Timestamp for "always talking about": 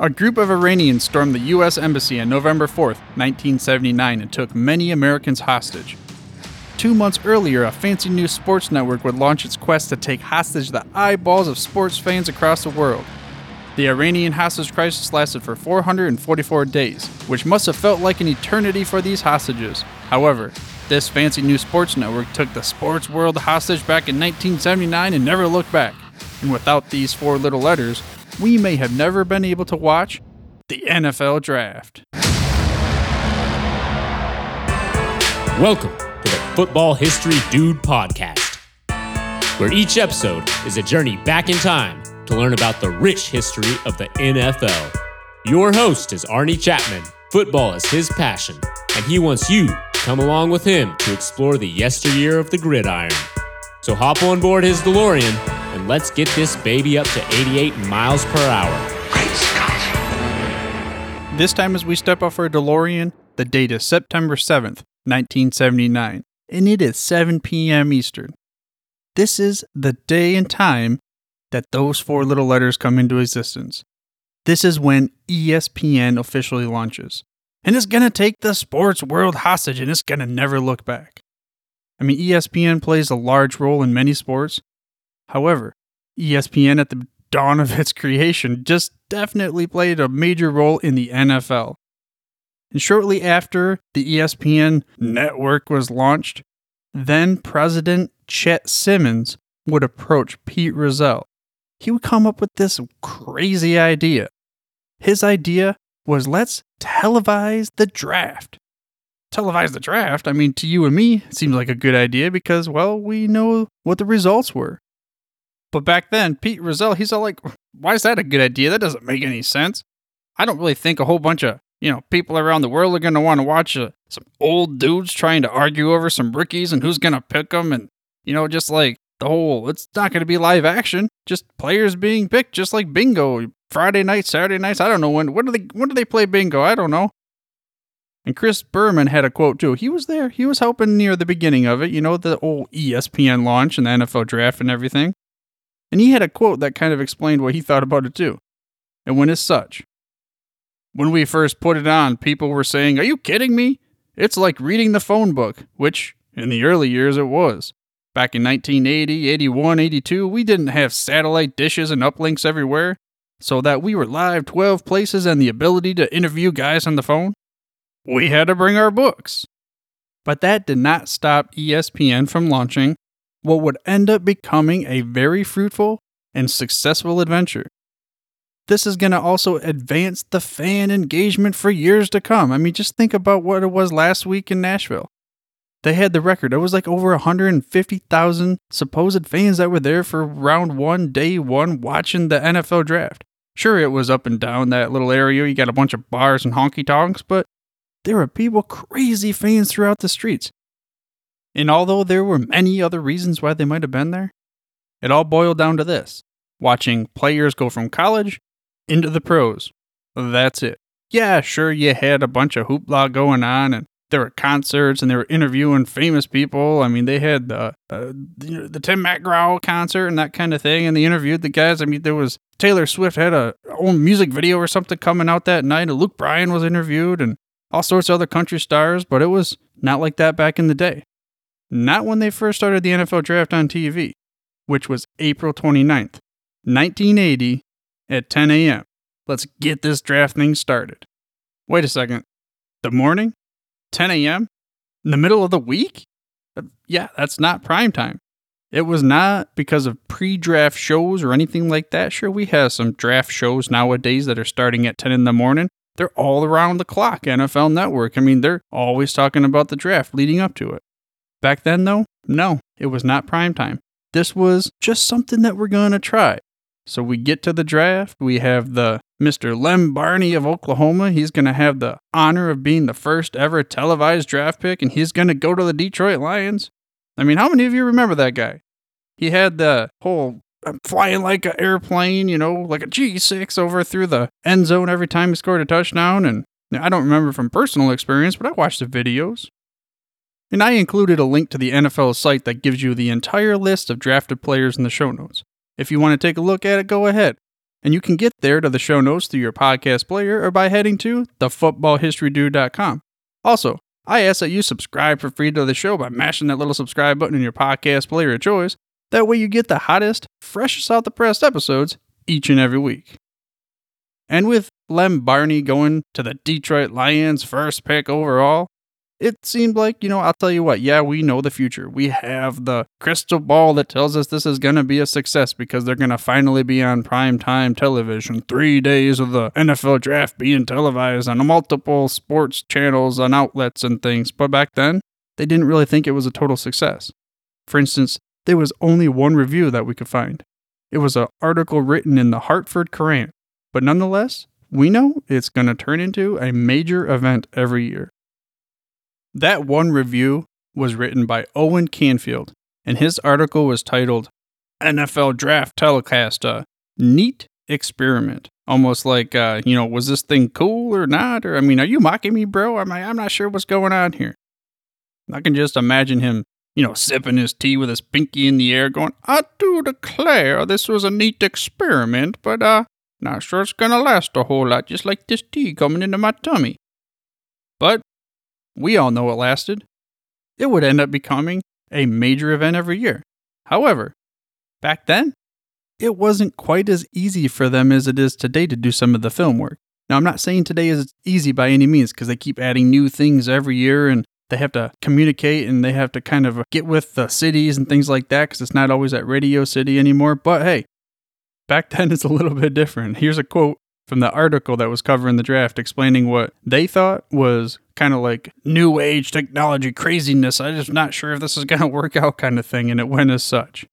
258.70-259.68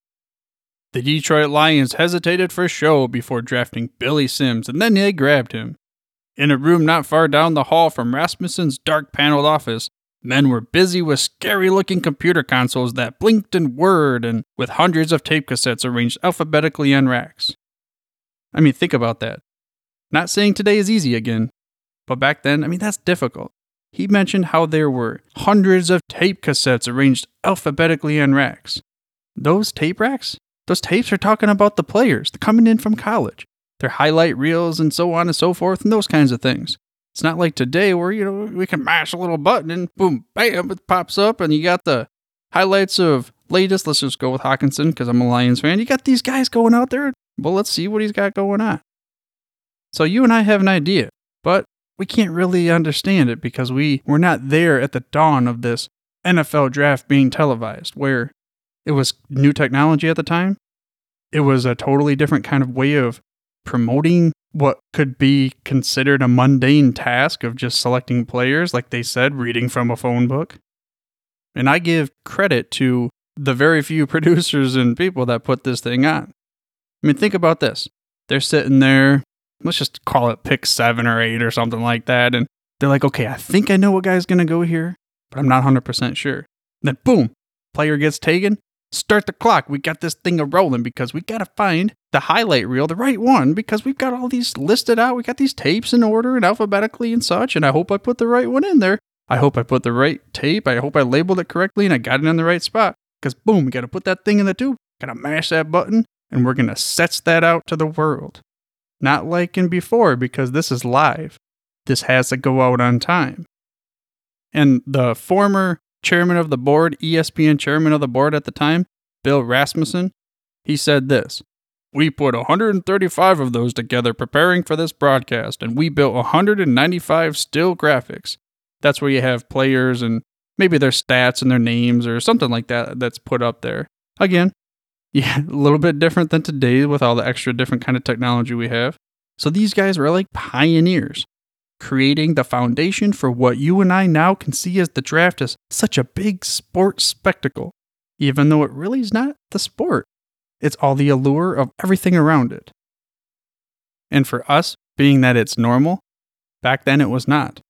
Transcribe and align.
The 0.94 1.02
Detroit 1.02 1.50
Lions 1.50 1.94
hesitated 1.94 2.54
for 2.54 2.70
show 2.70 3.10
before 3.10 3.42
drafting 3.42 3.90
Billy 4.00 4.28
Sims, 4.28 4.70
and 4.70 4.82
then 4.82 4.94
they 4.94 5.12
grabbed 5.12 5.52
him. 5.52 5.76
In 6.38 6.52
a 6.52 6.58
room 6.58 6.86
not 6.86 7.06
far 7.06 7.28
down 7.28 7.54
the 7.54 7.66
hall 7.66 7.90
from 7.90 8.16
Rasmussen's 8.16 8.78
dark 8.78 9.12
paneled 9.12 9.46
office, 9.46 9.90
men 10.24 10.48
were 10.48 10.62
busy 10.62 11.02
with 11.02 11.20
scary 11.20 11.70
looking 11.70 12.02
computer 12.02 12.44
consoles 12.44 12.94
that 12.94 13.20
blinked 13.20 13.56
and 13.56 13.76
whirred, 13.76 14.24
and 14.24 14.46
with 14.58 14.72
hundreds 14.72 15.12
of 15.12 15.24
tape 15.24 15.50
cassettes 15.50 15.84
arranged 15.84 16.18
alphabetically 16.24 16.94
on 16.94 17.10
racks. 17.10 17.56
I 18.54 18.62
mean, 18.62 18.74
think 18.74 18.94
about 18.94 19.20
that. 19.20 19.42
Not 20.16 20.30
saying 20.30 20.54
today 20.54 20.78
is 20.78 20.90
easy 20.90 21.14
again, 21.14 21.50
but 22.08 22.22
back 22.22 22.44
then, 22.44 22.64
I 22.64 22.68
mean, 22.68 22.80
that's 22.80 22.96
difficult. 22.96 23.52
He 23.92 24.08
mentioned 24.08 24.46
how 24.46 24.66
there 24.66 24.90
were 24.90 25.20
hundreds 25.36 25.90
of 25.90 26.00
tape 26.08 26.42
cassettes 26.42 26.88
arranged 26.88 27.28
alphabetically 27.44 28.22
on 28.22 28.34
racks. 28.34 28.82
Those 29.36 29.74
tape 29.74 30.00
racks? 30.00 30.38
Those 30.68 30.80
tapes 30.80 31.12
are 31.12 31.18
talking 31.18 31.50
about 31.50 31.76
the 31.76 31.84
players 31.84 32.32
coming 32.40 32.66
in 32.66 32.78
from 32.78 32.96
college, 32.96 33.44
their 33.82 33.90
highlight 33.90 34.38
reels 34.38 34.80
and 34.80 34.94
so 34.94 35.14
on 35.14 35.28
and 35.28 35.36
so 35.36 35.54
forth, 35.54 35.82
and 35.82 35.92
those 35.92 36.08
kinds 36.08 36.32
of 36.32 36.42
things. 36.42 36.78
It's 37.14 37.22
not 37.22 37.38
like 37.38 37.56
today 37.56 37.94
where, 37.94 38.14
you 38.14 38.24
know, 38.24 38.46
we 38.46 38.66
can 38.66 38.86
mash 38.86 39.12
a 39.12 39.18
little 39.18 39.38
button 39.38 39.70
and 39.70 39.94
boom, 39.96 40.28
bam, 40.34 40.72
it 40.72 40.88
pops 40.88 41.18
up 41.18 41.42
and 41.42 41.54
you 41.54 41.62
got 41.62 41.84
the 41.84 42.08
highlights 42.54 43.00
of 43.00 43.34
latest. 43.50 43.86
Let's 43.86 44.00
just 44.00 44.20
go 44.20 44.30
with 44.30 44.44
Hockenson 44.44 44.92
because 44.92 45.10
I'm 45.10 45.20
a 45.20 45.28
Lions 45.28 45.60
fan. 45.60 45.78
You 45.78 45.84
got 45.84 46.06
these 46.06 46.22
guys 46.22 46.48
going 46.48 46.74
out 46.74 46.90
there. 46.90 47.12
Well, 47.38 47.54
let's 47.54 47.70
see 47.70 47.90
what 47.90 48.02
he's 48.02 48.14
got 48.14 48.34
going 48.34 48.62
on. 48.62 48.80
So 49.96 50.04
you 50.04 50.26
and 50.26 50.34
I 50.34 50.42
have 50.42 50.60
an 50.60 50.68
idea, 50.68 51.08
but 51.42 51.64
we 51.98 52.06
can't 52.06 52.32
really 52.32 52.70
understand 52.70 53.30
it 53.30 53.40
because 53.40 53.72
we 53.72 54.02
were 54.06 54.20
not 54.20 54.50
there 54.50 54.82
at 54.82 54.92
the 54.92 55.06
dawn 55.12 55.48
of 55.48 55.62
this 55.62 55.88
NFL 56.26 56.72
draft 56.72 57.08
being 57.08 57.30
televised, 57.30 57.96
where 57.96 58.30
it 58.86 58.92
was 58.92 59.14
new 59.30 59.54
technology 59.54 60.10
at 60.10 60.18
the 60.18 60.24
time. 60.24 60.58
It 61.32 61.40
was 61.42 61.64
a 61.64 61.76
totally 61.76 62.14
different 62.14 62.44
kind 62.44 62.62
of 62.62 62.76
way 62.76 62.96
of 62.96 63.22
promoting 63.64 64.34
what 64.52 64.80
could 64.92 65.18
be 65.18 65.54
considered 65.64 66.22
a 66.22 66.28
mundane 66.28 66.92
task 66.92 67.46
of 67.46 67.56
just 67.56 67.80
selecting 67.80 68.26
players, 68.26 68.74
like 68.74 68.90
they 68.90 69.02
said, 69.02 69.36
reading 69.36 69.70
from 69.70 69.90
a 69.90 69.96
phone 69.96 70.28
book. 70.28 70.58
And 71.56 71.70
I 71.70 71.80
give 71.80 72.12
credit 72.26 72.70
to 72.72 73.10
the 73.38 73.54
very 73.54 73.82
few 73.82 74.06
producers 74.08 74.76
and 74.76 74.98
people 74.98 75.26
that 75.28 75.46
put 75.46 75.64
this 75.64 75.80
thing 75.80 76.06
on. 76.06 76.34
I 77.02 77.08
mean, 77.08 77.16
think 77.16 77.34
about 77.34 77.62
this. 77.62 77.88
They're 78.28 78.42
sitting 78.42 78.80
there 78.80 79.24
let's 79.64 79.78
just 79.78 80.04
call 80.06 80.30
it 80.30 80.44
pick 80.44 80.66
seven 80.66 81.08
or 81.08 81.22
eight 81.22 81.42
or 81.42 81.52
something 81.52 81.82
like 81.82 82.06
that. 82.06 82.36
And 82.36 82.48
they're 82.80 82.90
like, 82.90 83.06
okay, 83.06 83.28
I 83.28 83.36
think 83.36 83.70
I 83.70 83.78
know 83.78 83.92
what 83.92 84.04
guy's 84.04 84.26
going 84.26 84.40
to 84.40 84.46
go 84.46 84.62
here, 84.62 84.96
but 85.32 85.40
I'm 85.40 85.48
not 85.48 85.64
100% 85.64 86.16
sure. 86.16 86.38
And 86.38 86.46
then 86.84 86.98
boom, 87.04 87.32
player 87.74 87.98
gets 87.98 88.20
taken. 88.20 88.58
Start 88.92 89.26
the 89.26 89.34
clock. 89.34 89.68
We 89.68 89.80
got 89.80 90.02
this 90.02 90.14
thing 90.14 90.40
a 90.40 90.46
rolling 90.46 90.84
because 90.84 91.14
we 91.14 91.22
got 91.22 91.40
to 91.40 91.48
find 91.58 91.94
the 92.12 92.22
highlight 92.22 92.68
reel, 92.68 92.88
the 92.88 92.96
right 92.96 93.20
one, 93.20 93.54
because 93.54 93.84
we've 93.84 93.98
got 93.98 94.14
all 94.14 94.30
these 94.30 94.56
listed 94.58 95.00
out. 95.00 95.16
We 95.16 95.24
got 95.24 95.38
these 95.38 95.54
tapes 95.54 95.92
in 95.92 96.04
order 96.04 96.36
and 96.36 96.46
alphabetically 96.46 97.12
and 97.12 97.24
such. 97.24 97.56
And 97.56 97.66
I 97.66 97.72
hope 97.72 97.92
I 97.92 97.98
put 97.98 98.20
the 98.20 98.28
right 98.28 98.50
one 98.50 98.64
in 98.64 98.80
there. 98.80 99.00
I 99.28 99.38
hope 99.38 99.58
I 99.58 99.64
put 99.64 99.84
the 99.84 99.92
right 99.92 100.22
tape. 100.34 100.68
I 100.68 100.78
hope 100.78 100.96
I 100.96 101.02
labeled 101.02 101.40
it 101.40 101.50
correctly 101.50 101.86
and 101.86 101.94
I 101.94 101.98
got 101.98 102.24
it 102.24 102.28
in 102.28 102.38
the 102.38 102.46
right 102.46 102.62
spot. 102.62 102.96
Because 103.20 103.34
boom, 103.34 103.66
we 103.66 103.72
got 103.72 103.82
to 103.82 103.88
put 103.88 104.04
that 104.06 104.24
thing 104.24 104.40
in 104.40 104.46
the 104.46 104.54
tube. 104.54 104.78
Got 105.02 105.08
to 105.08 105.16
mash 105.16 105.50
that 105.50 105.72
button 105.72 106.06
and 106.32 106.46
we're 106.46 106.54
going 106.54 106.70
to 106.70 106.76
set 106.76 107.22
that 107.26 107.44
out 107.44 107.64
to 107.68 107.76
the 107.76 107.88
world. 107.88 108.42
Not 109.06 109.28
like 109.28 109.56
in 109.56 109.68
before, 109.68 110.16
because 110.16 110.52
this 110.52 110.72
is 110.72 110.84
live. 110.84 111.38
This 111.86 112.02
has 112.02 112.30
to 112.30 112.38
go 112.38 112.62
out 112.64 112.82
on 112.82 112.98
time. 112.98 113.46
And 114.52 114.82
the 114.88 115.14
former 115.14 115.78
chairman 116.02 116.38
of 116.38 116.50
the 116.50 116.58
board, 116.58 116.98
ESPN 117.00 117.60
chairman 117.60 117.94
of 117.94 118.02
the 118.02 118.08
board 118.08 118.34
at 118.34 118.46
the 118.46 118.52
time, 118.52 118.88
Bill 119.24 119.44
Rasmussen, 119.44 120.12
he 120.64 120.76
said 120.76 121.08
this 121.08 121.44
We 121.94 122.10
put 122.10 122.34
135 122.34 123.40
of 123.40 123.54
those 123.54 123.76
together 123.76 124.12
preparing 124.12 124.64
for 124.64 124.76
this 124.76 124.92
broadcast, 124.92 125.62
and 125.62 125.78
we 125.78 125.90
built 125.90 126.16
195 126.16 127.38
still 127.38 127.76
graphics. 127.76 128.38
That's 128.82 129.04
where 129.04 129.12
you 129.12 129.22
have 129.22 129.48
players 129.50 130.02
and 130.02 130.24
maybe 130.58 130.80
their 130.80 130.90
stats 130.90 131.44
and 131.44 131.52
their 131.52 131.60
names 131.60 132.08
or 132.08 132.20
something 132.20 132.50
like 132.50 132.70
that 132.70 133.00
that's 133.00 133.20
put 133.20 133.44
up 133.44 133.62
there. 133.62 133.86
Again, 134.20 134.52
yeah, 135.16 135.40
a 135.50 135.56
little 135.56 135.80
bit 135.80 135.98
different 135.98 136.30
than 136.30 136.42
today 136.42 136.86
with 136.86 137.02
all 137.02 137.16
the 137.16 137.26
extra 137.26 137.54
different 137.54 137.84
kind 137.84 137.96
of 137.96 138.04
technology 138.04 138.54
we 138.54 138.68
have. 138.68 138.98
So 139.38 139.50
these 139.50 139.74
guys 139.74 139.98
were 139.98 140.12
like 140.12 140.32
pioneers, 140.34 141.26
creating 141.80 142.36
the 142.36 142.44
foundation 142.44 143.14
for 143.14 143.32
what 143.32 143.58
you 143.58 143.80
and 143.80 143.94
I 143.94 144.08
now 144.08 144.36
can 144.36 144.52
see 144.52 144.78
as 144.80 144.90
the 144.90 145.02
draft 145.02 145.42
as 145.42 145.56
such 145.70 145.98
a 145.98 146.04
big 146.04 146.44
sports 146.44 147.06
spectacle, 147.06 147.72
even 148.20 148.50
though 148.50 148.64
it 148.64 148.72
really 148.72 149.00
is 149.00 149.14
not 149.14 149.38
the 149.52 149.60
sport. 149.60 150.06
It's 150.60 150.76
all 150.82 150.96
the 150.96 151.10
allure 151.10 151.54
of 151.54 151.72
everything 151.82 152.16
around 152.16 152.52
it. 152.52 152.72
And 154.12 154.28
for 154.28 154.50
us, 154.52 154.76
being 154.98 155.22
that 155.22 155.38
it's 155.38 155.58
normal, 155.58 156.00
back 156.62 156.84
then 156.84 157.00
it 157.00 157.10
was 157.10 157.28
not. 157.28 157.62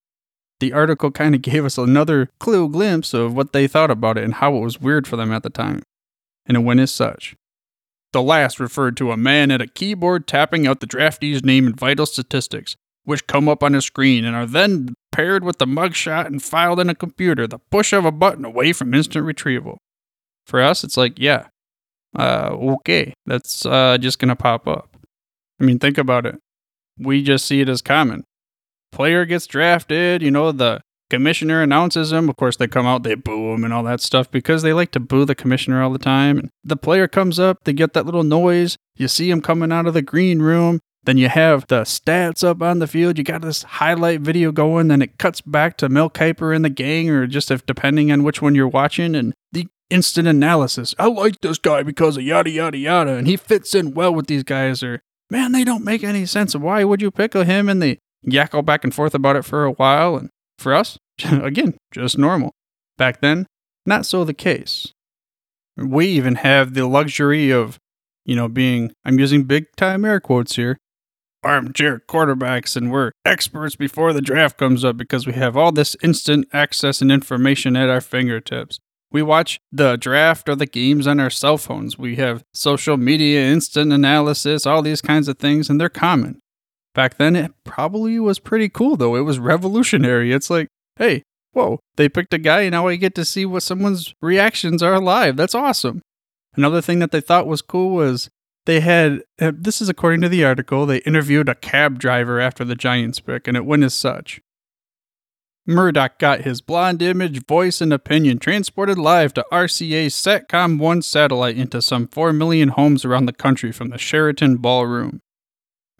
The 0.60 0.74
article 0.74 1.12
kind 1.12 1.36
of 1.36 1.42
gave 1.44 1.64
us 1.64 1.78
another 1.78 2.30
clue 2.40 2.68
glimpse 2.70 3.14
of 3.14 3.36
what 3.36 3.54
they 3.54 3.68
thought 3.68 3.92
about 3.92 4.18
it 4.18 4.24
and 4.24 4.36
how 4.36 4.56
it 4.56 4.62
was 4.62 4.82
weird 4.82 5.08
for 5.08 5.16
them 5.16 5.32
at 5.32 5.44
the 5.44 5.52
time 5.52 5.84
and 6.46 6.58
it 6.58 6.62
went 6.62 6.80
as 6.80 6.92
such. 6.92 7.36
The 8.14 8.22
last 8.22 8.60
referred 8.60 8.96
to 8.98 9.12
a 9.12 9.18
man 9.18 9.52
at 9.52 9.62
a 9.62 9.68
keyboard 9.68 10.28
tapping 10.28 10.66
out 10.66 10.80
the 10.80 10.88
draftee's 10.88 11.44
name 11.44 11.68
and 11.68 11.78
vital 11.78 12.06
statistics, 12.06 12.75
which 13.04 13.28
come 13.28 13.50
up 13.50 13.62
on 13.62 13.75
a 13.75 13.82
screen 13.82 14.24
and 14.24 14.36
are 14.36 14.46
then 14.46 14.94
paired 15.12 15.44
with 15.44 15.58
the 15.58 15.66
mugshot 15.66 16.25
and 16.25 16.42
filed 16.42 16.80
in 16.80 16.90
a 16.90 16.96
computer, 16.96 17.48
the 17.48 17.60
push 17.72 17.92
of 17.92 18.06
a 18.06 18.12
button 18.12 18.46
away 18.46 18.72
from 18.72 18.94
instant 18.94 19.25
retrieval. 19.25 19.78
For 20.46 20.62
us, 20.62 20.84
it's 20.84 20.96
like, 20.96 21.20
yeah, 21.20 21.48
uh, 22.18 22.50
okay, 22.52 23.14
that's 23.25 23.66
uh, 23.66 23.98
just 23.98 24.20
gonna 24.20 24.36
pop 24.36 24.68
up. 24.68 24.96
I 25.60 25.66
mean, 25.66 25.80
think 25.80 25.98
about 25.98 26.25
it. 26.25 26.36
We 26.98 27.24
just 27.24 27.46
see 27.46 27.62
it 27.62 27.70
as 27.70 27.82
common. 27.82 28.24
Player 28.92 29.25
gets 29.25 29.48
drafted, 29.48 30.22
you 30.22 30.32
know, 30.32 30.52
the 30.52 30.82
commissioner 31.10 31.62
announces 31.62 32.12
him. 32.12 32.30
Of 32.30 32.36
course, 32.36 32.58
they 32.58 32.68
come 32.68 32.86
out, 32.86 33.04
they 33.04 33.16
boo 33.16 33.54
him 33.54 33.64
and 33.64 33.74
all 33.74 33.84
that 33.84 34.02
stuff 34.02 34.30
because 34.30 34.62
they 34.62 34.74
like 34.74 34.92
to 34.92 35.00
boo 35.00 35.26
the 35.26 35.36
commissioner 35.36 35.82
all 35.82 35.92
the 35.92 36.00
time. 36.00 36.38
And 36.38 36.50
the 36.64 36.78
player 36.78 37.08
comes 37.08 37.40
up, 37.40 37.64
they 37.64 37.74
get 37.74 37.94
that 37.94 38.06
little 38.06 38.24
noise. 38.24 38.78
You 38.96 39.08
see 39.08 39.30
him 39.30 39.42
coming 39.42 39.72
out 39.72 39.88
of 39.88 39.94
the 39.94 40.02
green 40.02 40.42
room. 40.42 40.80
Then 41.04 41.18
you 41.18 41.30
have 41.30 41.68
the 41.68 41.82
stats 41.82 42.44
up 42.44 42.64
on 42.64 42.80
the 42.80 42.88
field. 42.88 43.20
You 43.20 43.24
got 43.24 43.44
this 43.44 43.62
highlight 43.62 44.22
video 44.22 44.52
going. 44.52 44.88
Then 44.88 45.04
it 45.04 45.20
cuts 45.20 45.40
back 45.40 45.78
to 45.78 45.88
Mel 45.88 46.10
Kiper 46.10 46.56
and 46.56 46.66
the 46.66 46.70
gang, 46.70 47.10
or 47.12 47.28
just 47.28 47.52
if 47.52 47.64
depending 47.66 48.12
on 48.12 48.24
which 48.24 48.42
one 48.42 48.56
you're 48.56 48.68
watching. 48.68 49.14
And 49.14 49.34
the 49.52 49.68
instant 49.92 50.28
analysis. 50.28 50.96
I 50.98 51.06
like 51.06 51.42
this 51.42 51.60
guy 51.60 51.84
because 51.84 52.18
of 52.18 52.24
yada 52.24 52.50
yada 52.50 52.78
yada, 52.78 53.14
and 53.14 53.28
he 53.28 53.38
fits 53.38 53.76
in 53.76 53.94
well 53.94 54.16
with 54.16 54.26
these 54.26 54.44
guys. 54.44 54.82
Or 54.82 55.04
man, 55.30 55.52
they 55.52 55.64
don't 55.64 55.84
make 55.84 56.04
any 56.04 56.26
sense. 56.26 56.56
Why 56.56 56.84
would 56.84 57.04
you 57.04 57.12
pick 57.12 57.34
him? 57.34 57.70
And 57.70 57.84
they 57.84 58.00
yackle 58.28 58.66
back 58.66 58.84
and 58.84 58.94
forth 58.94 59.14
about 59.14 59.36
it 59.36 59.46
for 59.46 59.64
a 59.64 59.72
while. 59.74 60.18
And 60.18 60.30
for 60.58 60.74
us, 60.74 60.98
again, 61.24 61.76
just 61.92 62.18
normal. 62.18 62.52
Back 62.98 63.22
then, 63.22 63.48
not 63.86 64.06
so 64.06 64.24
the 64.24 64.34
case. 64.34 64.92
We 65.78 66.08
even 66.08 66.36
have 66.36 66.74
the 66.74 66.88
luxury 66.88 67.52
of, 67.52 67.78
you 68.24 68.36
know, 68.36 68.48
being, 68.48 68.94
I'm 69.04 69.20
using 69.20 69.44
big 69.44 69.66
time 69.76 70.06
air 70.06 70.20
quotes 70.20 70.56
here, 70.56 70.78
armchair 71.44 72.02
quarterbacks 72.10 72.76
and 72.76 72.92
we're 72.92 73.12
experts 73.24 73.76
before 73.76 74.12
the 74.12 74.22
draft 74.22 74.58
comes 74.58 74.84
up 74.84 74.98
because 74.98 75.28
we 75.28 75.34
have 75.34 75.56
all 75.56 75.72
this 75.72 75.96
instant 76.02 76.48
access 76.52 77.02
and 77.02 77.12
information 77.12 77.76
at 77.76 77.90
our 77.90 78.02
fingertips. 78.02 78.80
We 79.12 79.22
watch 79.22 79.60
the 79.72 79.96
draft 79.96 80.50
or 80.50 80.56
the 80.56 80.66
games 80.66 81.08
on 81.08 81.20
our 81.20 81.30
cell 81.30 81.58
phones. 81.58 81.98
We 81.98 82.16
have 82.16 82.44
social 82.54 82.98
media, 82.98 83.46
instant 83.46 83.94
analysis, 83.94 84.66
all 84.66 84.82
these 84.82 85.02
kinds 85.02 85.28
of 85.28 85.38
things, 85.38 85.70
and 85.70 85.80
they're 85.80 85.88
common. 85.88 86.42
Back 86.96 87.18
then, 87.18 87.36
it 87.36 87.52
probably 87.64 88.20
was 88.20 88.40
pretty 88.40 88.70
cool, 88.70 88.96
though. 88.96 89.16
It 89.16 89.22
was 89.22 89.38
revolutionary. 89.38 90.32
It's 90.32 90.50
like, 90.50 90.70
hey, 90.96 91.22
whoa, 91.52 91.80
they 91.98 92.10
picked 92.10 92.34
a 92.34 92.40
guy, 92.40 92.62
and 92.62 92.72
now 92.72 92.88
I 92.88 92.96
get 92.96 93.14
to 93.16 93.25
see 93.25 93.46
what 93.46 93.64
someone's 93.64 94.16
reactions 94.22 94.82
are 94.82 95.00
live. 95.00 95.36
That's 95.36 95.54
awesome. 95.54 96.02
Another 96.56 96.82
thing 96.82 97.00
that 97.00 97.12
they 97.12 97.22
thought 97.22 97.48
was 97.48 97.62
cool 97.62 97.92
was 97.92 98.30
they 98.66 98.80
had 98.80 99.22
uh, 99.40 99.52
this 99.56 99.82
is 99.82 99.90
according 99.90 100.22
to 100.22 100.30
the 100.30 100.44
article 100.44 100.86
they 100.86 100.98
interviewed 101.00 101.50
a 101.50 101.56
cab 101.56 102.00
driver 102.00 102.40
after 102.40 102.66
the 102.66 102.75
giants 102.75 103.20
pick 103.20 103.48
and 103.48 103.56
it 103.56 103.66
went 103.66 103.84
as 103.84 103.94
such 103.94 104.42
murdoch 105.66 106.20
got 106.20 106.42
his 106.42 106.62
blonde 106.62 107.02
image 107.02 107.46
voice 107.46 107.82
and 107.82 107.94
opinion 107.94 108.38
transported 108.38 108.98
live 108.98 109.34
to 109.34 109.46
rca's 109.52 110.14
satcom 110.14 110.78
1 110.80 111.02
satellite 111.02 111.58
into 111.58 111.82
some 111.82 112.08
4 112.08 112.34
million 112.34 112.70
homes 112.70 113.06
around 113.06 113.25
the 113.25 113.34
country 113.34 113.72
from 113.72 113.90
the 113.90 113.98
sheraton 113.98 114.58
ballroom 114.58 115.22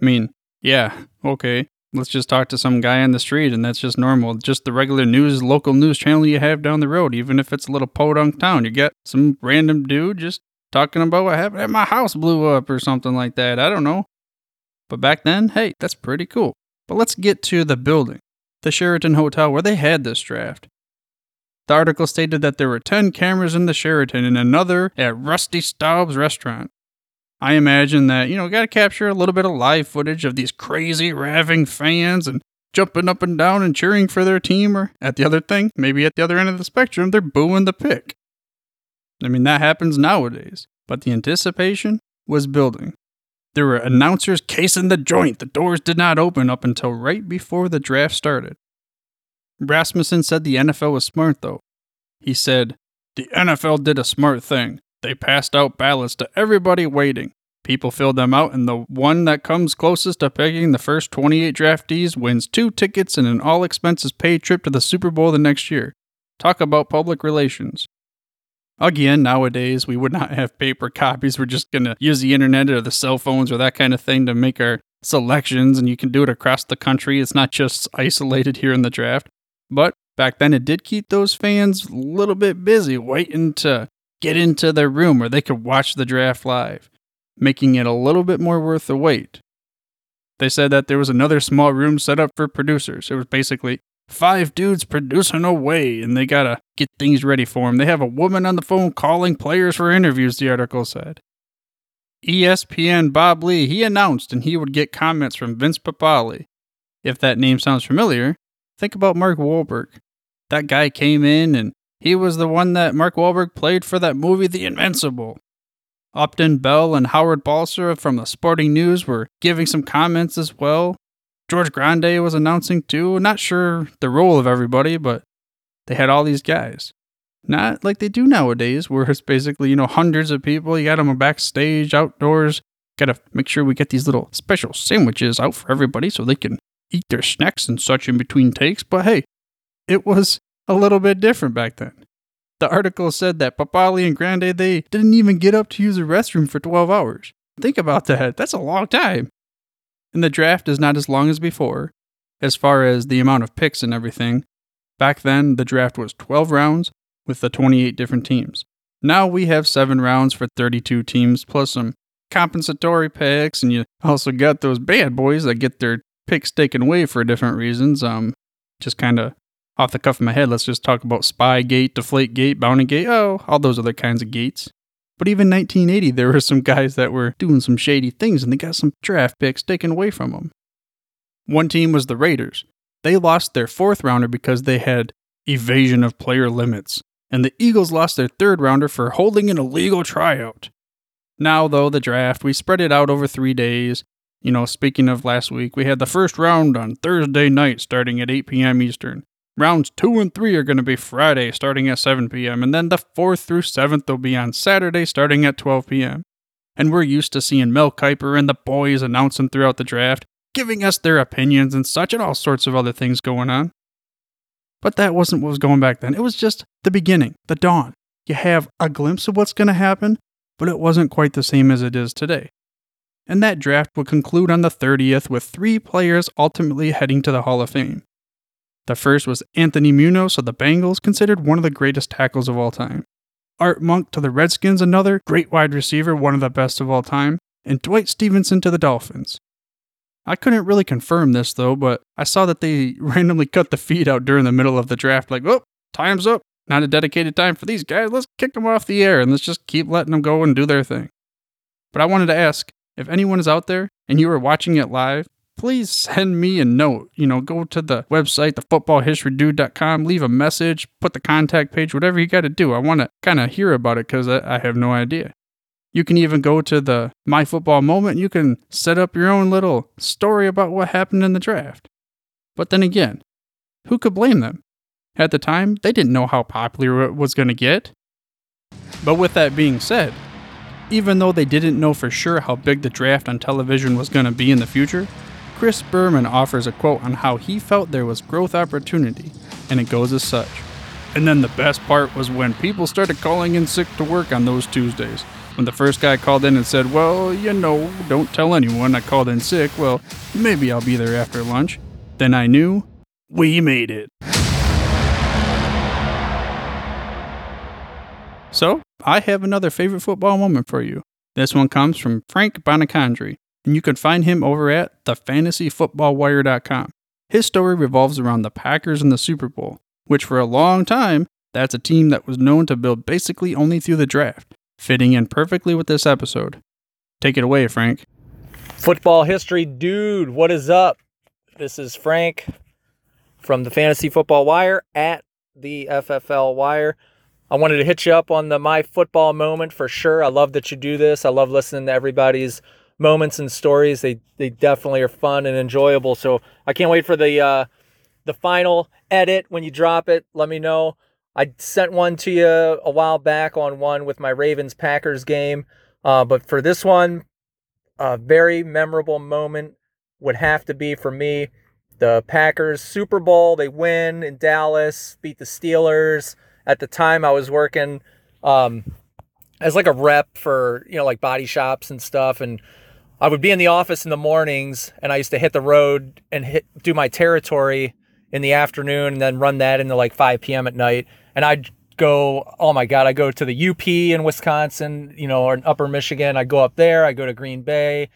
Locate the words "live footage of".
29.52-30.36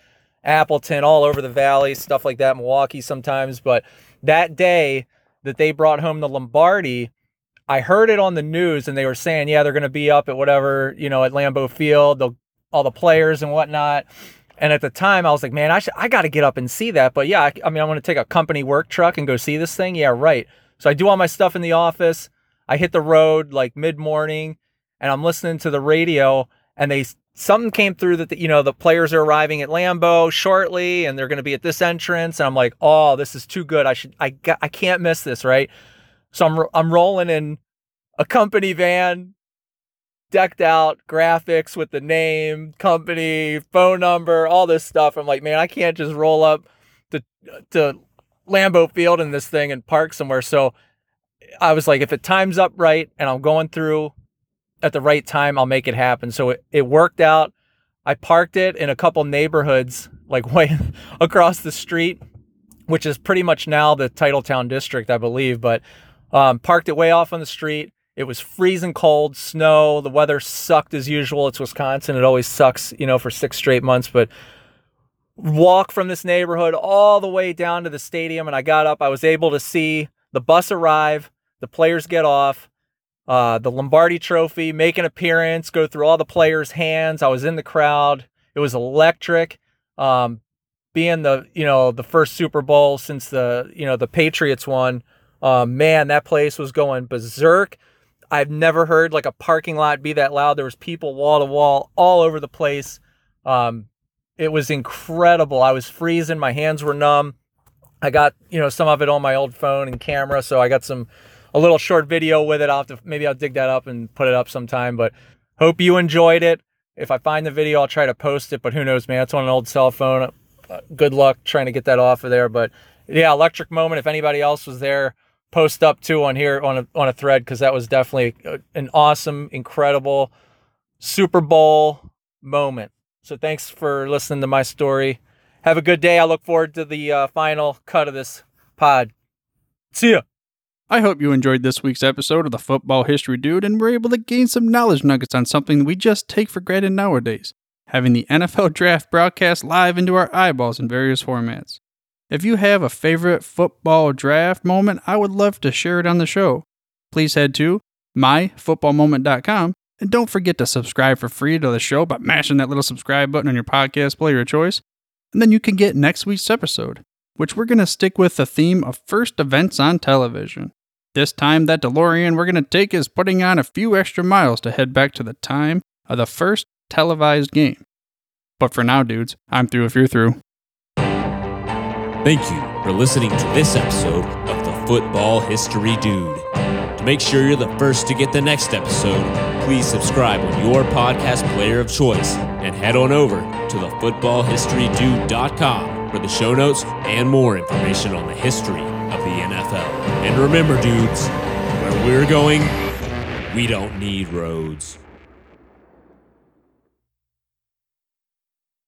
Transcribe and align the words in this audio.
appleton 0.44 1.06
all 1.06 1.24
over 1.24 1.42
the 1.42 1.48
valley 1.48 1.96
stuff 1.96 2.26
like 2.26 2.38
that 2.40 2.58
milwaukee 2.58 3.00
sometimes 3.00 3.62
but 3.62 3.86
that 4.22 4.54
day 4.58 5.06
that 5.44 5.56
they 5.56 5.72
brought 5.72 6.02
home 6.02 6.20
the 6.20 6.28
lombardi 6.28 7.10
I 7.70 7.82
heard 7.82 8.10
it 8.10 8.18
on 8.18 8.34
the 8.34 8.42
news 8.42 8.88
and 8.88 8.98
they 8.98 9.06
were 9.06 9.14
saying, 9.14 9.48
yeah, 9.48 9.62
they're 9.62 9.74
going 9.74 9.84
to 9.84 9.90
be 9.90 10.10
up 10.10 10.28
at 10.28 10.36
whatever, 10.36 10.96
you 10.98 11.08
know, 11.08 11.24
at 11.24 11.34
Lambeau 11.34 11.70
Field, 11.70 12.20
all 12.72 12.82
the 12.82 12.90
players 12.90 13.44
and 13.44 13.52
whatnot. 13.52 14.08
And 14.62 14.74
at 14.74 14.82
the 14.82 14.90
time, 14.90 15.26
I 15.26 15.32
was 15.32 15.42
like, 15.42 15.54
man, 15.54 15.72
I 15.72 15.80
should, 15.80 15.94
I 15.96 16.10
got 16.10 16.24
to 16.24 16.30
get 16.30 16.44
up 16.44 16.58
and 16.58 16.70
see 16.70 16.92
that. 16.92 17.14
But 17.14 17.28
yeah, 17.28 17.44
I, 17.44 17.54
I 17.64 17.70
mean, 17.70 17.82
I 17.82 17.86
want 17.86 17.98
to 17.98 18.02
take 18.02 18.18
a 18.18 18.26
company 18.26 18.62
work 18.62 18.90
truck 18.90 19.18
and 19.18 19.26
go 19.26 19.38
see 19.38 19.58
this 19.58 19.76
thing. 19.76 19.96
Yeah, 19.96 20.10
right. 20.10 20.46
So 20.78 20.90
I 20.90 20.94
do 20.94 21.08
all 21.08 21.18
my 21.18 21.28
stuff 21.28 21.56
in 21.56 21.62
the 21.62 21.72
office. 21.72 22.30
I 22.68 22.78
hit 22.78 22.92
the 22.92 23.02
road 23.02 23.54
like 23.54 23.76
mid 23.76 23.98
morning 23.98 24.58
and 25.00 25.12
I'm 25.12 25.24
listening 25.24 25.58
to 25.60 25.70
the 25.70 25.82
radio 25.82 26.48
and 26.76 26.92
they, 26.92 27.06
something 27.34 27.72
came 27.72 27.96
through 27.96 28.18
that, 28.18 28.30
the, 28.30 28.40
you 28.40 28.50
know, 28.50 28.62
the 28.62 28.74
players 28.74 29.14
are 29.14 29.22
arriving 29.22 29.62
at 29.62 29.70
Lambeau 29.70 30.30
shortly 30.30 31.06
and 31.06 31.18
they're 31.18 31.30
going 31.30 31.38
to 31.38 31.44
be 31.44 31.54
at 31.54 31.64
this 31.64 31.82
entrance. 31.82 32.40
And 32.40 32.48
I'm 32.48 32.56
like, 32.56 32.76
oh, 32.82 33.16
this 33.16 33.36
is 33.36 33.48
too 33.48 33.64
good. 33.64 33.86
I 33.86 33.94
should, 33.94 34.14
I, 34.20 34.36
I 34.62 34.68
can't 34.68 35.02
miss 35.02 35.24
this. 35.24 35.46
Right. 35.46 35.70
So 36.32 36.46
I'm 36.46 36.68
I'm 36.74 36.94
rolling 36.94 37.30
in 37.30 37.58
a 38.18 38.26
company 38.26 38.74
van, 38.74 39.34
decked 40.32 40.62
out 40.62 41.00
graphics 41.08 41.76
with 41.76 41.92
the 41.92 42.02
name, 42.02 42.74
company, 42.78 43.60
phone 43.72 44.00
number, 44.00 44.48
all 44.48 44.68
this 44.68 44.84
stuff. 44.84 45.18
I'm 45.18 45.26
like, 45.26 45.44
man, 45.44 45.60
I 45.60 45.68
can't 45.68 45.98
just 45.98 46.14
roll 46.14 46.44
up 46.44 46.68
to 47.12 47.24
to 47.72 48.00
Lambeau 48.48 48.92
Field 48.92 49.22
in 49.22 49.32
this 49.32 49.48
thing 49.48 49.72
and 49.72 49.86
park 49.86 50.14
somewhere. 50.14 50.42
So 50.42 50.74
I 51.62 51.74
was 51.74 51.88
like, 51.88 52.02
if 52.02 52.14
it 52.14 52.24
times 52.24 52.58
up 52.58 52.74
right 52.76 53.10
and 53.18 53.30
I'm 53.30 53.42
going 53.42 53.70
through 53.70 54.14
at 54.82 54.94
the 54.94 55.02
right 55.02 55.26
time, 55.26 55.58
I'll 55.58 55.66
make 55.66 55.88
it 55.88 55.96
happen. 55.96 56.32
So 56.32 56.52
it, 56.52 56.64
it 56.72 56.86
worked 56.88 57.20
out. 57.20 57.54
I 58.06 58.16
parked 58.16 58.56
it 58.56 58.76
in 58.76 58.90
a 58.90 58.96
couple 58.96 59.24
neighborhoods, 59.24 60.10
like 60.28 60.52
way 60.54 60.78
across 61.20 61.60
the 61.60 61.72
street, 61.72 62.22
which 62.86 63.06
is 63.06 63.18
pretty 63.18 63.44
much 63.44 63.68
now 63.68 63.96
the 63.96 64.10
Titletown 64.10 64.68
district, 64.68 65.10
I 65.10 65.18
believe. 65.18 65.62
But 65.62 65.82
um, 66.32 66.60
parked 66.60 66.90
it 66.90 66.98
way 66.98 67.12
off 67.12 67.34
on 67.34 67.40
the 67.40 67.46
street. 67.46 67.94
It 68.20 68.28
was 68.28 68.42
freezing 68.42 68.94
cold, 68.94 69.38
snow. 69.38 70.02
The 70.02 70.10
weather 70.10 70.42
sucked 70.42 70.94
as 70.94 71.08
usual. 71.08 71.48
It's 71.48 71.58
Wisconsin. 71.58 72.18
It 72.18 72.26
always 72.26 72.48
sucks, 72.48 72.94
you 73.00 73.08
know, 73.08 73.18
for 73.18 73.32
six 73.32 73.56
straight 73.56 73.82
months. 73.82 74.10
But 74.10 74.28
walk 75.38 75.94
from 75.94 76.10
this 76.10 76.26
neighborhood 76.26 76.74
all 76.74 77.22
the 77.22 77.30
way 77.30 77.54
down 77.54 77.86
to 77.86 77.90
the 77.90 77.98
stadium. 77.98 78.46
And 78.46 78.54
I 78.54 78.62
got 78.62 78.86
up. 78.86 79.02
I 79.02 79.08
was 79.08 79.24
able 79.24 79.52
to 79.52 79.60
see 79.60 80.10
the 80.34 80.42
bus 80.42 80.70
arrive, 80.70 81.32
the 81.62 81.68
players 81.70 82.08
get 82.08 82.26
off, 82.26 82.70
uh, 83.26 83.58
the 83.58 83.72
Lombardi 83.72 84.20
trophy 84.20 84.74
make 84.74 84.98
an 84.98 85.06
appearance, 85.06 85.70
go 85.70 85.88
through 85.88 86.06
all 86.06 86.18
the 86.18 86.26
players' 86.26 86.72
hands. 86.72 87.22
I 87.22 87.30
was 87.30 87.46
in 87.46 87.56
the 87.56 87.64
crowd. 87.64 88.26
It 88.54 88.60
was 88.60 88.76
electric. 88.76 89.60
Um, 89.98 90.42
being 90.94 91.22
the, 91.22 91.46
you 91.54 91.64
know, 91.64 91.94
the 91.94 92.04
first 92.04 92.34
Super 92.34 92.62
Bowl 92.62 92.98
since 92.98 93.30
the, 93.30 93.72
you 93.74 93.86
know, 93.86 93.96
the 93.96 94.08
Patriots 94.08 94.68
won 94.68 95.04
uh, 95.42 95.66
man, 95.66 96.08
that 96.10 96.26
place 96.26 96.60
was 96.60 96.72
going 96.72 97.06
berserk. 97.06 97.78
I've 98.32 98.50
never 98.50 98.86
heard 98.86 99.14
like 99.14 99.26
a 99.26 99.32
parking 99.32 99.76
lot 99.76 100.02
be 100.02 100.14
that 100.14 100.34
loud. 100.34 100.58
There 100.58 100.66
was 100.66 100.76
people 100.76 101.16
wall 101.16 101.40
to 101.40 101.46
wall 101.46 101.92
all 101.96 102.22
over 102.22 102.40
the 102.40 102.48
place. 102.48 103.00
Um, 103.46 103.86
it 104.38 104.52
was 104.52 104.70
incredible. 104.70 105.62
I 105.62 105.72
was 105.72 105.90
freezing. 105.90 106.40
My 106.40 106.52
hands 106.52 106.84
were 106.84 106.94
numb. 106.94 107.36
I 108.02 108.10
got 108.10 108.36
you 108.50 108.60
know 108.60 108.70
some 108.70 108.88
of 108.88 109.02
it 109.02 109.10
on 109.10 109.22
my 109.22 109.36
old 109.36 109.54
phone 109.54 109.88
and 109.88 110.00
camera, 110.00 110.42
so 110.42 110.62
I 110.62 110.70
got 110.70 110.84
some 110.84 111.08
a 111.54 111.60
little 111.60 111.78
short 111.78 112.08
video 112.08 112.44
with 112.44 112.62
it. 112.62 112.70
I'll 112.70 112.78
have 112.78 112.88
to 112.88 113.00
maybe 113.04 113.28
I'll 113.28 113.34
dig 113.34 113.56
that 113.56 113.70
up 113.70 113.88
and 113.88 114.14
put 114.14 114.28
it 114.28 114.34
up 114.34 114.50
sometime. 114.50 114.96
But 114.96 115.14
hope 115.58 115.82
you 115.82 115.98
enjoyed 115.98 116.44
it. 116.44 116.62
If 116.96 117.12
I 117.12 117.18
find 117.18 117.46
the 117.46 117.52
video, 117.52 117.82
I'll 117.82 117.88
try 117.88 118.06
to 118.06 118.14
post 118.14 118.54
it, 118.54 118.62
but 118.62 118.74
who 118.74 118.84
knows, 118.84 119.08
man? 119.08 119.24
It's 119.24 119.34
on 119.34 119.44
an 119.44 119.50
old 119.50 119.68
cell 119.68 119.90
phone. 119.90 120.32
Uh, 120.70 120.82
good 120.96 121.14
luck 121.14 121.38
trying 121.46 121.66
to 121.66 121.72
get 121.72 121.86
that 121.86 121.98
off 121.98 122.24
of 122.24 122.30
there. 122.30 122.50
But 122.50 122.72
yeah, 123.08 123.32
electric 123.32 123.72
moment. 123.72 124.00
If 124.00 124.08
anybody 124.08 124.42
else 124.42 124.68
was 124.68 124.80
there, 124.80 125.16
post 125.52 125.84
up 125.84 126.00
too 126.00 126.24
on 126.24 126.36
here 126.36 126.62
on 126.62 126.80
a, 126.80 126.88
on 126.96 127.08
a 127.08 127.14
thread 127.14 127.44
because 127.44 127.60
that 127.60 127.74
was 127.74 127.88
definitely 127.88 128.36
an 128.76 128.90
awesome, 128.94 129.50
incredible 129.52 130.32
Super 131.00 131.42
Bowl 131.42 132.12
moment. 132.42 132.92
So 133.24 133.38
thanks 133.38 133.70
for 133.70 134.10
listening 134.10 134.42
to 134.42 134.48
my 134.48 134.64
story. 134.64 135.20
Have 135.64 135.78
a 135.78 135.82
good 135.82 136.00
day. 136.00 136.20
I 136.20 136.24
look 136.24 136.44
forward 136.44 136.74
to 136.76 136.86
the 136.86 137.12
uh, 137.12 137.28
final 137.28 137.78
cut 137.86 138.08
of 138.08 138.14
this 138.14 138.44
pod. 138.76 139.12
See 139.92 140.12
ya. 140.12 140.22
I 140.90 141.02
hope 141.02 141.22
you 141.22 141.32
enjoyed 141.32 141.62
this 141.62 141.84
week's 141.84 142.02
episode 142.02 142.46
of 142.46 142.52
the 142.52 142.58
Football 142.58 143.04
History 143.04 143.38
Dude 143.38 143.64
and 143.64 143.80
were 143.80 143.90
able 143.90 144.10
to 144.10 144.18
gain 144.18 144.48
some 144.48 144.68
knowledge 144.68 145.04
nuggets 145.04 145.36
on 145.36 145.46
something 145.46 145.84
we 145.84 145.96
just 145.96 146.28
take 146.28 146.50
for 146.50 146.62
granted 146.62 146.94
nowadays 146.94 147.54
having 147.90 148.14
the 148.14 148.26
NFL 148.30 148.74
draft 148.74 149.10
broadcast 149.12 149.64
live 149.64 149.98
into 149.98 150.16
our 150.16 150.34
eyeballs 150.34 150.80
in 150.80 150.88
various 150.88 151.24
formats. 151.24 151.80
If 152.30 152.44
you 152.44 152.58
have 152.58 152.84
a 152.84 152.90
favorite 152.90 153.44
football 153.44 154.14
draft 154.14 154.64
moment, 154.64 155.02
I 155.08 155.18
would 155.18 155.32
love 155.32 155.60
to 155.62 155.72
share 155.72 156.00
it 156.00 156.06
on 156.06 156.20
the 156.20 156.28
show. 156.28 156.64
Please 157.12 157.34
head 157.34 157.56
to 157.56 157.82
myfootballmoment.com 158.16 159.74
and 160.00 160.10
don't 160.10 160.30
forget 160.30 160.58
to 160.60 160.66
subscribe 160.66 161.18
for 161.18 161.28
free 161.28 161.58
to 161.58 161.70
the 161.70 161.80
show 161.80 162.06
by 162.06 162.18
mashing 162.20 162.58
that 162.58 162.70
little 162.70 162.84
subscribe 162.84 163.32
button 163.32 163.50
on 163.50 163.56
your 163.56 163.64
podcast 163.64 164.18
player 164.18 164.40
of 164.42 164.48
choice. 164.48 164.82
And 165.34 165.42
then 165.42 165.52
you 165.52 165.60
can 165.60 165.76
get 165.76 165.96
next 165.96 166.26
week's 166.26 166.50
episode, 166.50 167.04
which 167.36 167.56
we're 167.56 167.66
going 167.66 167.80
to 167.80 167.88
stick 167.88 168.18
with 168.18 168.36
the 168.36 168.46
theme 168.46 168.84
of 168.84 169.02
first 169.08 169.40
events 169.40 169.80
on 169.80 170.00
television. 170.00 170.72
This 171.16 171.32
time, 171.32 171.66
that 171.66 171.82
DeLorean 171.82 172.36
we're 172.36 172.46
going 172.46 172.56
to 172.56 172.62
take 172.62 172.94
is 172.94 173.08
putting 173.08 173.42
on 173.42 173.58
a 173.58 173.64
few 173.64 173.98
extra 173.98 174.24
miles 174.24 174.62
to 174.62 174.72
head 174.72 174.94
back 174.94 175.14
to 175.14 175.24
the 175.24 175.34
time 175.34 175.82
of 176.08 176.18
the 176.18 176.28
first 176.28 176.68
televised 176.90 177.52
game. 177.52 177.84
But 178.60 178.74
for 178.74 178.84
now, 178.84 179.04
dudes, 179.04 179.36
I'm 179.50 179.68
through 179.68 179.86
if 179.86 179.96
you're 179.96 180.08
through. 180.08 180.40
Thank 182.24 182.42
you 182.52 182.60
for 182.84 182.92
listening 182.92 183.30
to 183.30 183.46
this 183.56 183.78
episode 183.78 184.26
of 184.26 184.66
the 184.66 184.74
Football 184.86 185.40
History 185.40 185.96
Dude. 186.02 186.36
To 186.54 187.02
make 187.06 187.22
sure 187.22 187.48
you're 187.48 187.56
the 187.56 187.74
first 187.80 188.08
to 188.08 188.14
get 188.14 188.34
the 188.34 188.42
next 188.42 188.74
episode, 188.74 189.24
please 189.64 189.86
subscribe 189.86 190.42
on 190.42 190.68
your 190.68 190.84
podcast 190.84 191.48
player 191.54 191.80
of 191.80 191.90
choice 191.90 192.36
and 192.36 192.76
head 192.76 192.98
on 192.98 193.14
over 193.14 193.40
to 193.40 193.78
thefootballhistorydude.com 193.78 196.12
for 196.12 196.20
the 196.20 196.28
show 196.28 196.54
notes 196.54 196.84
and 196.84 197.30
more 197.30 197.58
information 197.58 198.14
on 198.14 198.28
the 198.28 198.36
history 198.36 198.82
of 198.82 199.20
the 199.22 199.40
NFL. 199.40 199.88
And 200.26 200.38
remember, 200.38 200.76
dudes, 200.82 201.26
where 201.30 202.06
we're 202.06 202.28
going, 202.30 202.62
we 203.56 203.66
don't 203.66 203.98
need 203.98 204.28
roads. 204.28 205.00